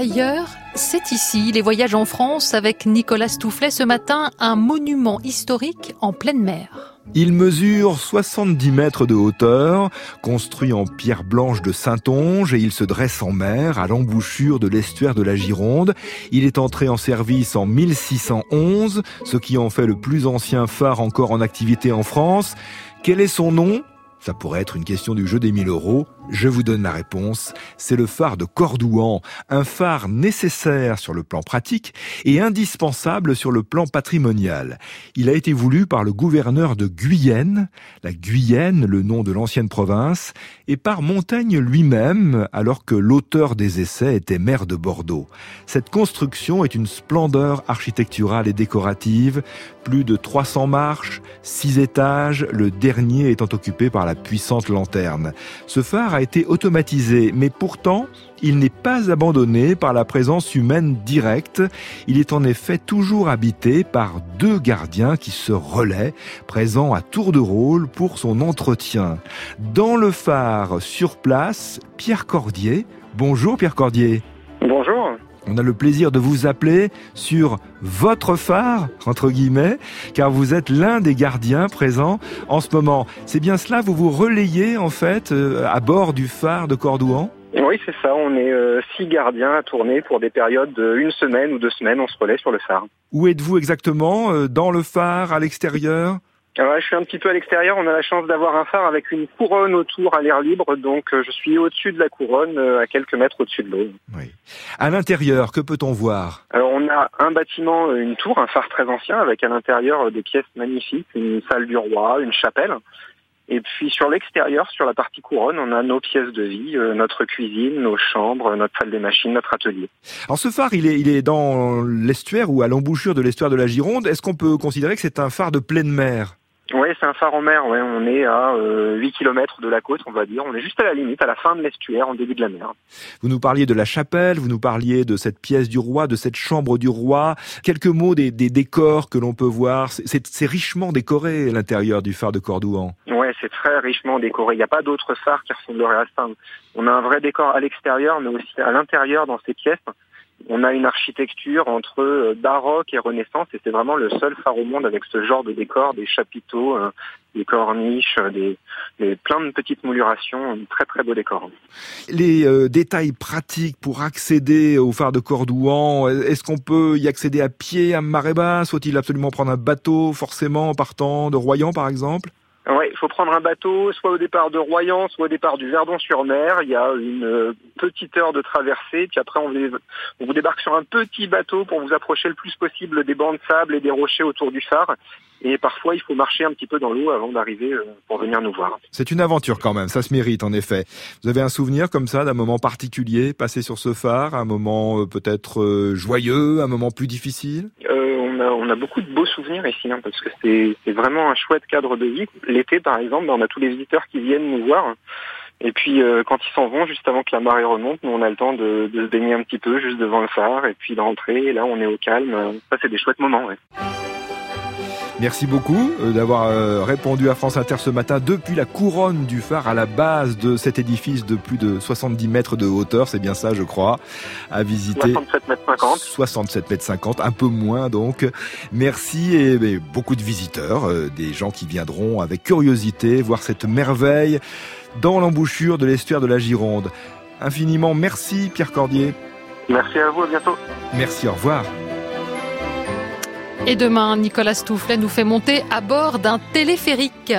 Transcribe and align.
ailleurs, 0.00 0.48
c'est 0.74 1.12
ici. 1.12 1.52
Les 1.52 1.60
voyages 1.60 1.94
en 1.94 2.06
France 2.06 2.54
avec 2.54 2.86
Nicolas 2.86 3.28
Stoufflet 3.28 3.70
ce 3.70 3.82
matin, 3.82 4.30
un 4.38 4.56
monument 4.56 5.20
historique 5.24 5.94
en 6.00 6.14
pleine 6.14 6.40
mer. 6.40 6.96
Il 7.14 7.34
mesure 7.34 7.98
70 7.98 8.70
mètres 8.70 9.04
de 9.04 9.14
hauteur, 9.14 9.90
construit 10.22 10.72
en 10.72 10.86
pierre 10.86 11.22
blanche 11.22 11.60
de 11.60 11.70
Saintonge 11.70 12.54
et 12.54 12.58
il 12.58 12.72
se 12.72 12.84
dresse 12.84 13.22
en 13.22 13.32
mer 13.32 13.78
à 13.78 13.88
l'embouchure 13.88 14.58
de 14.58 14.68
l'estuaire 14.68 15.14
de 15.14 15.22
la 15.22 15.36
Gironde. 15.36 15.94
Il 16.32 16.44
est 16.44 16.56
entré 16.56 16.88
en 16.88 16.96
service 16.96 17.54
en 17.54 17.66
1611, 17.66 19.02
ce 19.24 19.36
qui 19.36 19.58
en 19.58 19.68
fait 19.68 19.86
le 19.86 20.00
plus 20.00 20.26
ancien 20.26 20.66
phare 20.66 21.00
encore 21.00 21.32
en 21.32 21.42
activité 21.42 21.92
en 21.92 22.04
France. 22.04 22.54
Quel 23.02 23.20
est 23.20 23.26
son 23.26 23.52
nom? 23.52 23.82
Ça 24.18 24.34
pourrait 24.34 24.60
être 24.60 24.76
une 24.76 24.84
question 24.84 25.14
du 25.14 25.26
jeu 25.26 25.40
des 25.40 25.50
1000 25.50 25.68
euros. 25.68 26.06
Je 26.32 26.48
vous 26.48 26.62
donne 26.62 26.84
la 26.84 26.92
réponse. 26.92 27.52
C'est 27.76 27.96
le 27.96 28.06
phare 28.06 28.36
de 28.36 28.44
Cordouan, 28.44 29.20
un 29.48 29.64
phare 29.64 30.08
nécessaire 30.08 31.00
sur 31.00 31.12
le 31.12 31.24
plan 31.24 31.40
pratique 31.40 31.92
et 32.24 32.40
indispensable 32.40 33.34
sur 33.34 33.50
le 33.50 33.64
plan 33.64 33.86
patrimonial. 33.86 34.78
Il 35.16 35.28
a 35.28 35.32
été 35.32 35.52
voulu 35.52 35.86
par 35.86 36.04
le 36.04 36.12
gouverneur 36.12 36.76
de 36.76 36.86
Guyenne, 36.86 37.68
la 38.04 38.12
Guyenne, 38.12 38.86
le 38.86 39.02
nom 39.02 39.24
de 39.24 39.32
l'ancienne 39.32 39.68
province, 39.68 40.32
et 40.68 40.76
par 40.76 41.02
Montaigne 41.02 41.58
lui-même, 41.58 42.46
alors 42.52 42.84
que 42.84 42.94
l'auteur 42.94 43.56
des 43.56 43.80
essais 43.80 44.14
était 44.14 44.38
maire 44.38 44.66
de 44.66 44.76
Bordeaux. 44.76 45.26
Cette 45.66 45.90
construction 45.90 46.64
est 46.64 46.76
une 46.76 46.86
splendeur 46.86 47.64
architecturale 47.66 48.46
et 48.46 48.52
décorative, 48.52 49.42
plus 49.82 50.04
de 50.04 50.14
300 50.14 50.68
marches, 50.68 51.22
6 51.42 51.80
étages, 51.80 52.46
le 52.52 52.70
dernier 52.70 53.30
étant 53.30 53.48
occupé 53.52 53.90
par 53.90 54.06
la 54.06 54.14
puissante 54.14 54.68
lanterne. 54.68 55.32
Ce 55.66 55.82
phare 55.82 56.19
été 56.22 56.44
automatisé, 56.46 57.32
mais 57.34 57.50
pourtant, 57.50 58.06
il 58.42 58.58
n'est 58.58 58.68
pas 58.68 59.10
abandonné 59.10 59.74
par 59.74 59.92
la 59.92 60.04
présence 60.04 60.54
humaine 60.54 60.96
directe. 61.04 61.62
Il 62.06 62.18
est 62.18 62.32
en 62.32 62.44
effet 62.44 62.78
toujours 62.78 63.28
habité 63.28 63.84
par 63.84 64.20
deux 64.38 64.58
gardiens 64.58 65.16
qui 65.16 65.30
se 65.30 65.52
relaient, 65.52 66.14
présents 66.46 66.92
à 66.92 67.00
tour 67.00 67.32
de 67.32 67.38
rôle 67.38 67.88
pour 67.88 68.18
son 68.18 68.40
entretien. 68.40 69.18
Dans 69.58 69.96
le 69.96 70.10
phare, 70.10 70.80
sur 70.80 71.16
place, 71.16 71.80
Pierre 71.96 72.26
Cordier. 72.26 72.86
Bonjour 73.16 73.56
Pierre 73.56 73.74
Cordier. 73.74 74.22
Bonjour. 74.60 75.16
On 75.46 75.56
a 75.56 75.62
le 75.62 75.72
plaisir 75.72 76.12
de 76.12 76.18
vous 76.18 76.46
appeler 76.46 76.90
sur 77.14 77.58
votre 77.80 78.36
phare, 78.36 78.88
entre 79.06 79.30
guillemets, 79.30 79.78
car 80.14 80.30
vous 80.30 80.54
êtes 80.54 80.68
l'un 80.68 81.00
des 81.00 81.14
gardiens 81.14 81.68
présents 81.68 82.20
en 82.48 82.60
ce 82.60 82.74
moment. 82.74 83.06
C'est 83.26 83.40
bien 83.40 83.56
cela, 83.56 83.80
vous 83.80 83.94
vous 83.94 84.10
relayez 84.10 84.76
en 84.76 84.90
fait 84.90 85.32
euh, 85.32 85.64
à 85.66 85.80
bord 85.80 86.12
du 86.12 86.28
phare 86.28 86.68
de 86.68 86.74
Cordouan? 86.74 87.30
Oui, 87.54 87.80
c'est 87.84 87.94
ça, 88.00 88.14
on 88.14 88.36
est 88.36 88.52
euh, 88.52 88.80
six 88.96 89.06
gardiens 89.06 89.54
à 89.54 89.62
tourner 89.62 90.02
pour 90.02 90.20
des 90.20 90.30
périodes 90.30 90.72
d'une 90.72 91.10
semaine 91.10 91.52
ou 91.52 91.58
deux 91.58 91.70
semaines, 91.70 92.00
on 92.00 92.06
se 92.06 92.16
relaie 92.18 92.38
sur 92.38 92.52
le 92.52 92.58
phare. 92.60 92.86
Où 93.12 93.26
êtes-vous 93.26 93.58
exactement 93.58 94.32
euh, 94.32 94.46
Dans 94.46 94.70
le 94.70 94.82
phare, 94.82 95.32
à 95.32 95.40
l'extérieur? 95.40 96.18
Alors 96.58 96.80
je 96.80 96.84
suis 96.84 96.96
un 96.96 97.04
petit 97.04 97.18
peu 97.18 97.30
à 97.30 97.32
l'extérieur. 97.32 97.76
On 97.78 97.86
a 97.86 97.92
la 97.92 98.02
chance 98.02 98.26
d'avoir 98.26 98.56
un 98.56 98.64
phare 98.64 98.84
avec 98.84 99.10
une 99.12 99.26
couronne 99.26 99.74
autour 99.74 100.14
à 100.14 100.22
l'air 100.22 100.40
libre, 100.40 100.76
donc 100.76 101.12
euh, 101.12 101.22
je 101.24 101.30
suis 101.30 101.56
au-dessus 101.58 101.92
de 101.92 101.98
la 101.98 102.08
couronne, 102.08 102.58
euh, 102.58 102.80
à 102.80 102.86
quelques 102.86 103.14
mètres 103.14 103.36
au-dessus 103.38 103.62
de 103.62 103.70
l'eau. 103.70 103.86
Oui. 104.16 104.32
À 104.78 104.90
l'intérieur, 104.90 105.52
que 105.52 105.60
peut-on 105.60 105.92
voir? 105.92 106.44
Alors 106.50 106.70
on 106.72 106.88
a 106.88 107.08
un 107.18 107.30
bâtiment, 107.30 107.88
euh, 107.88 107.96
une 107.96 108.16
tour, 108.16 108.38
un 108.38 108.46
phare 108.48 108.68
très 108.68 108.84
ancien, 108.84 109.18
avec 109.18 109.44
à 109.44 109.48
l'intérieur 109.48 110.10
des 110.10 110.22
pièces 110.22 110.44
magnifiques, 110.56 111.06
une 111.14 111.40
salle 111.50 111.66
du 111.66 111.76
roi, 111.76 112.20
une 112.20 112.32
chapelle. 112.32 112.74
Et 113.52 113.60
puis 113.60 113.90
sur 113.90 114.08
l'extérieur, 114.08 114.70
sur 114.70 114.86
la 114.86 114.94
partie 114.94 115.20
couronne, 115.22 115.58
on 115.58 115.72
a 115.72 115.82
nos 115.82 115.98
pièces 115.98 116.32
de 116.32 116.44
vie, 116.44 116.76
notre 116.94 117.24
cuisine, 117.24 117.80
nos 117.80 117.96
chambres, 117.96 118.54
notre 118.54 118.74
salle 118.78 118.92
des 118.92 119.00
machines, 119.00 119.32
notre 119.32 119.52
atelier. 119.52 119.88
Alors 120.28 120.38
ce 120.38 120.50
phare, 120.50 120.72
il 120.72 120.86
est, 120.86 121.00
il 121.00 121.08
est 121.08 121.22
dans 121.22 121.82
l'estuaire 121.82 122.48
ou 122.48 122.62
à 122.62 122.68
l'embouchure 122.68 123.12
de 123.12 123.22
l'estuaire 123.22 123.50
de 123.50 123.56
la 123.56 123.66
Gironde. 123.66 124.06
Est-ce 124.06 124.22
qu'on 124.22 124.36
peut 124.36 124.56
considérer 124.56 124.94
que 124.94 125.00
c'est 125.00 125.18
un 125.18 125.30
phare 125.30 125.50
de 125.50 125.58
pleine 125.58 125.90
mer? 125.90 126.36
Oui, 126.72 126.88
c'est 126.98 127.06
un 127.06 127.12
phare 127.14 127.34
en 127.34 127.42
mer. 127.42 127.66
Ouais. 127.66 127.80
On 127.80 128.06
est 128.06 128.24
à 128.24 128.54
euh, 128.54 128.96
8 128.96 129.12
km 129.12 129.60
de 129.60 129.68
la 129.68 129.80
côte, 129.80 130.00
on 130.06 130.12
va 130.12 130.26
dire. 130.26 130.44
On 130.46 130.54
est 130.54 130.60
juste 130.60 130.78
à 130.80 130.84
la 130.84 130.94
limite, 130.94 131.20
à 131.22 131.26
la 131.26 131.34
fin 131.34 131.56
de 131.56 131.62
l'estuaire, 131.62 132.08
en 132.08 132.14
début 132.14 132.34
de 132.34 132.40
la 132.40 132.48
mer. 132.48 132.72
Vous 133.22 133.28
nous 133.28 133.40
parliez 133.40 133.66
de 133.66 133.74
la 133.74 133.84
chapelle, 133.84 134.38
vous 134.38 134.48
nous 134.48 134.60
parliez 134.60 135.04
de 135.04 135.16
cette 135.16 135.40
pièce 135.40 135.68
du 135.68 135.78
roi, 135.78 136.06
de 136.06 136.16
cette 136.16 136.36
chambre 136.36 136.78
du 136.78 136.88
roi. 136.88 137.34
Quelques 137.64 137.86
mots 137.86 138.14
des, 138.14 138.30
des 138.30 138.50
décors 138.50 139.08
que 139.08 139.18
l'on 139.18 139.34
peut 139.34 139.44
voir. 139.44 139.90
C'est 139.90 140.46
richement 140.46 140.92
décoré 140.92 141.50
l'intérieur 141.50 142.02
du 142.02 142.12
phare 142.12 142.32
de 142.32 142.38
Cordouan. 142.38 142.92
Ouais, 143.08 143.32
c'est 143.40 143.50
très 143.50 143.78
richement 143.80 144.18
décoré. 144.18 144.54
Il 144.54 144.58
n'y 144.58 144.64
a 144.64 144.68
pas 144.68 144.82
d'autres 144.82 145.14
phares 145.14 145.42
qui 145.44 145.52
ressembleraient 145.52 145.96
à 145.96 146.04
ça. 146.16 146.26
On 146.74 146.86
a 146.86 146.92
un 146.92 147.00
vrai 147.00 147.20
décor 147.20 147.50
à 147.50 147.60
l'extérieur, 147.60 148.20
mais 148.20 148.28
aussi 148.28 148.60
à 148.60 148.70
l'intérieur 148.70 149.26
dans 149.26 149.38
ces 149.44 149.54
pièces 149.54 149.78
on 150.48 150.64
a 150.64 150.72
une 150.72 150.86
architecture 150.86 151.68
entre 151.68 152.00
euh, 152.00 152.34
baroque 152.36 152.92
et 152.92 152.98
renaissance 152.98 153.48
et 153.52 153.60
c'est 153.62 153.70
vraiment 153.70 153.96
le 153.96 154.10
seul 154.10 154.34
phare 154.42 154.56
au 154.56 154.64
monde 154.64 154.86
avec 154.86 155.04
ce 155.10 155.24
genre 155.24 155.44
de 155.44 155.52
décor, 155.52 155.94
des 155.94 156.06
chapiteaux, 156.06 156.76
euh, 156.76 156.90
des 157.34 157.44
corniches, 157.44 158.16
euh, 158.18 158.30
des, 158.30 158.56
des, 158.98 159.16
plein 159.16 159.40
de 159.40 159.50
petites 159.50 159.84
moulurations, 159.84 160.52
un 160.52 160.58
très 160.68 160.84
très 160.84 161.02
beau 161.02 161.14
décor. 161.14 161.50
Les 162.08 162.68
détails 162.68 163.12
pratiques 163.12 163.76
pour 163.80 164.02
accéder 164.02 164.78
au 164.78 164.92
phare 164.92 165.12
de 165.12 165.20
Cordouan, 165.20 166.08
est-ce 166.08 166.42
qu'on 166.42 166.58
peut 166.58 166.96
y 166.98 167.08
accéder 167.08 167.40
à 167.40 167.48
pied 167.48 167.94
à 167.94 168.00
marée 168.00 168.34
basse? 168.34 168.70
Faut-il 168.70 168.96
absolument 168.96 169.30
prendre 169.30 169.50
un 169.50 169.56
bateau 169.56 170.12
forcément 170.12 170.70
en 170.70 170.74
partant 170.74 171.30
de 171.30 171.36
Royan 171.36 171.72
par 171.72 171.88
exemple? 171.88 172.30
Oui, 172.68 172.84
il 172.90 172.96
faut 172.98 173.08
prendre 173.08 173.32
un 173.32 173.40
bateau, 173.40 173.90
soit 173.92 174.10
au 174.10 174.18
départ 174.18 174.50
de 174.50 174.58
Royan, 174.58 175.08
soit 175.08 175.26
au 175.26 175.28
départ 175.28 175.56
du 175.56 175.70
Verdon-sur-Mer. 175.70 176.62
Il 176.62 176.68
y 176.68 176.76
a 176.76 176.92
une 176.92 177.24
euh, 177.24 177.52
petite 177.78 178.14
heure 178.18 178.34
de 178.34 178.42
traversée, 178.42 179.06
puis 179.08 179.18
après 179.18 179.40
on 179.40 179.50
vous, 180.20 180.32
débarque 180.34 180.60
sur 180.60 180.74
un 180.74 180.84
petit 180.84 181.26
bateau 181.26 181.64
pour 181.64 181.80
vous 181.80 181.94
approcher 181.94 182.28
le 182.28 182.34
plus 182.34 182.54
possible 182.56 183.04
des 183.04 183.14
bancs 183.14 183.34
de 183.34 183.40
sable 183.48 183.74
et 183.74 183.80
des 183.80 183.90
rochers 183.90 184.24
autour 184.24 184.52
du 184.52 184.60
phare. 184.60 184.94
Et 185.42 185.56
parfois, 185.56 185.94
il 185.94 186.02
faut 186.02 186.14
marcher 186.14 186.44
un 186.44 186.52
petit 186.52 186.66
peu 186.66 186.78
dans 186.78 186.92
l'eau 186.92 187.10
avant 187.10 187.32
d'arriver 187.32 187.72
euh, 187.72 187.82
pour 188.06 188.18
venir 188.18 188.42
nous 188.42 188.52
voir. 188.52 188.78
C'est 188.90 189.10
une 189.10 189.22
aventure 189.22 189.58
quand 189.58 189.72
même, 189.72 189.88
ça 189.88 190.02
se 190.02 190.12
mérite 190.12 190.42
en 190.42 190.52
effet. 190.52 190.84
Vous 191.22 191.30
avez 191.30 191.40
un 191.40 191.48
souvenir 191.48 191.88
comme 191.88 192.08
ça 192.08 192.26
d'un 192.26 192.34
moment 192.34 192.58
particulier 192.58 193.32
passé 193.32 193.62
sur 193.62 193.78
ce 193.78 193.94
phare, 193.94 194.34
un 194.34 194.44
moment 194.44 195.00
euh, 195.00 195.06
peut-être 195.06 195.94
joyeux, 195.94 196.60
un 196.60 196.66
moment 196.66 196.90
plus 196.90 197.06
difficile? 197.06 197.70
On 198.40 198.68
a, 198.70 198.74
beaucoup 198.74 199.00
de 199.00 199.10
beaux 199.12 199.26
souvenirs 199.26 199.66
ici, 199.66 199.90
hein, 199.90 200.00
parce 200.02 200.20
que 200.20 200.30
c'est 200.42 200.92
vraiment 200.92 201.30
un 201.30 201.34
chouette 201.34 201.66
cadre 201.66 201.96
de 201.96 202.06
vie. 202.06 202.26
L'été, 202.46 202.80
par 202.80 202.98
exemple, 202.98 203.26
ben, 203.26 203.34
on 203.34 203.42
a 203.42 203.48
tous 203.48 203.60
les 203.60 203.68
visiteurs 203.68 204.06
qui 204.08 204.20
viennent 204.20 204.50
nous 204.50 204.66
voir. 204.66 204.94
Et 205.62 205.72
puis 205.72 206.02
euh, 206.02 206.22
quand 206.24 206.38
ils 206.38 206.54
s'en 206.54 206.68
vont, 206.68 206.86
juste 206.86 207.06
avant 207.06 207.22
que 207.22 207.36
la 207.36 207.40
marée 207.40 207.64
remonte, 207.64 208.02
nous 208.02 208.10
on 208.10 208.22
a 208.22 208.30
le 208.30 208.36
temps 208.36 208.54
de, 208.54 208.90
se 208.92 209.06
baigner 209.06 209.34
un 209.34 209.42
petit 209.42 209.58
peu 209.58 209.78
juste 209.78 209.98
devant 209.98 210.22
le 210.22 210.28
phare 210.28 210.64
et 210.64 210.74
puis 210.74 210.94
d'entrer. 210.94 211.36
Et 211.36 211.52
là 211.52 211.66
on 211.66 211.78
est 211.80 211.86
au 211.86 211.98
calme. 211.98 212.58
Ça 212.70 212.78
c'est 212.80 212.88
des 212.88 212.98
chouettes 212.98 213.18
moments. 213.18 213.50
Merci 215.20 215.46
beaucoup 215.46 215.92
euh, 216.00 216.12
d'avoir 216.12 216.44
euh, 216.44 216.82
répondu 216.82 217.28
à 217.28 217.34
France 217.34 217.58
Inter 217.58 217.76
ce 217.76 217.90
matin 217.90 218.20
depuis 218.24 218.54
la 218.54 218.64
couronne 218.64 219.26
du 219.26 219.42
phare 219.42 219.68
à 219.68 219.74
la 219.74 219.84
base 219.84 220.38
de 220.38 220.56
cet 220.56 220.78
édifice 220.78 221.26
de 221.26 221.36
plus 221.36 221.58
de 221.58 221.78
70 221.78 222.26
mètres 222.26 222.56
de 222.56 222.64
hauteur, 222.64 223.06
c'est 223.06 223.18
bien 223.18 223.34
ça 223.34 223.52
je 223.52 223.62
crois, 223.62 223.98
à 224.50 224.62
visiter. 224.62 225.12
67 225.12 225.48
mètres 225.48 225.62
50. 225.66 225.98
67 225.98 226.70
mètres 226.70 226.84
50, 226.84 227.20
un 227.20 227.32
peu 227.32 227.46
moins 227.46 227.90
donc. 227.90 228.26
Merci 228.72 229.36
et, 229.36 229.78
beaucoup 229.78 230.16
de 230.16 230.22
visiteurs, 230.22 230.88
euh, 230.88 231.10
des 231.14 231.34
gens 231.34 231.50
qui 231.50 231.66
viendront 231.66 232.22
avec 232.22 232.42
curiosité 232.42 233.20
voir 233.20 233.42
cette 233.42 233.66
merveille 233.66 234.40
dans 235.02 235.20
l'embouchure 235.20 235.76
de 235.76 235.84
l'estuaire 235.84 236.22
de 236.22 236.26
la 236.26 236.38
Gironde. 236.38 236.90
Infiniment 237.42 237.92
merci 237.92 238.50
Pierre 238.54 238.72
Cordier. 238.72 239.12
Merci 239.68 239.98
à 239.98 240.08
vous, 240.10 240.22
à 240.22 240.26
bientôt. 240.26 240.56
Merci, 240.94 241.28
au 241.28 241.32
revoir. 241.32 241.62
Et 243.70 243.76
demain, 243.76 244.16
Nicolas 244.16 244.54
Stoufflet 244.54 244.96
nous 244.96 245.08
fait 245.08 245.22
monter 245.22 245.62
à 245.70 245.80
bord 245.80 246.18
d'un 246.18 246.40
téléphérique. 246.52 247.32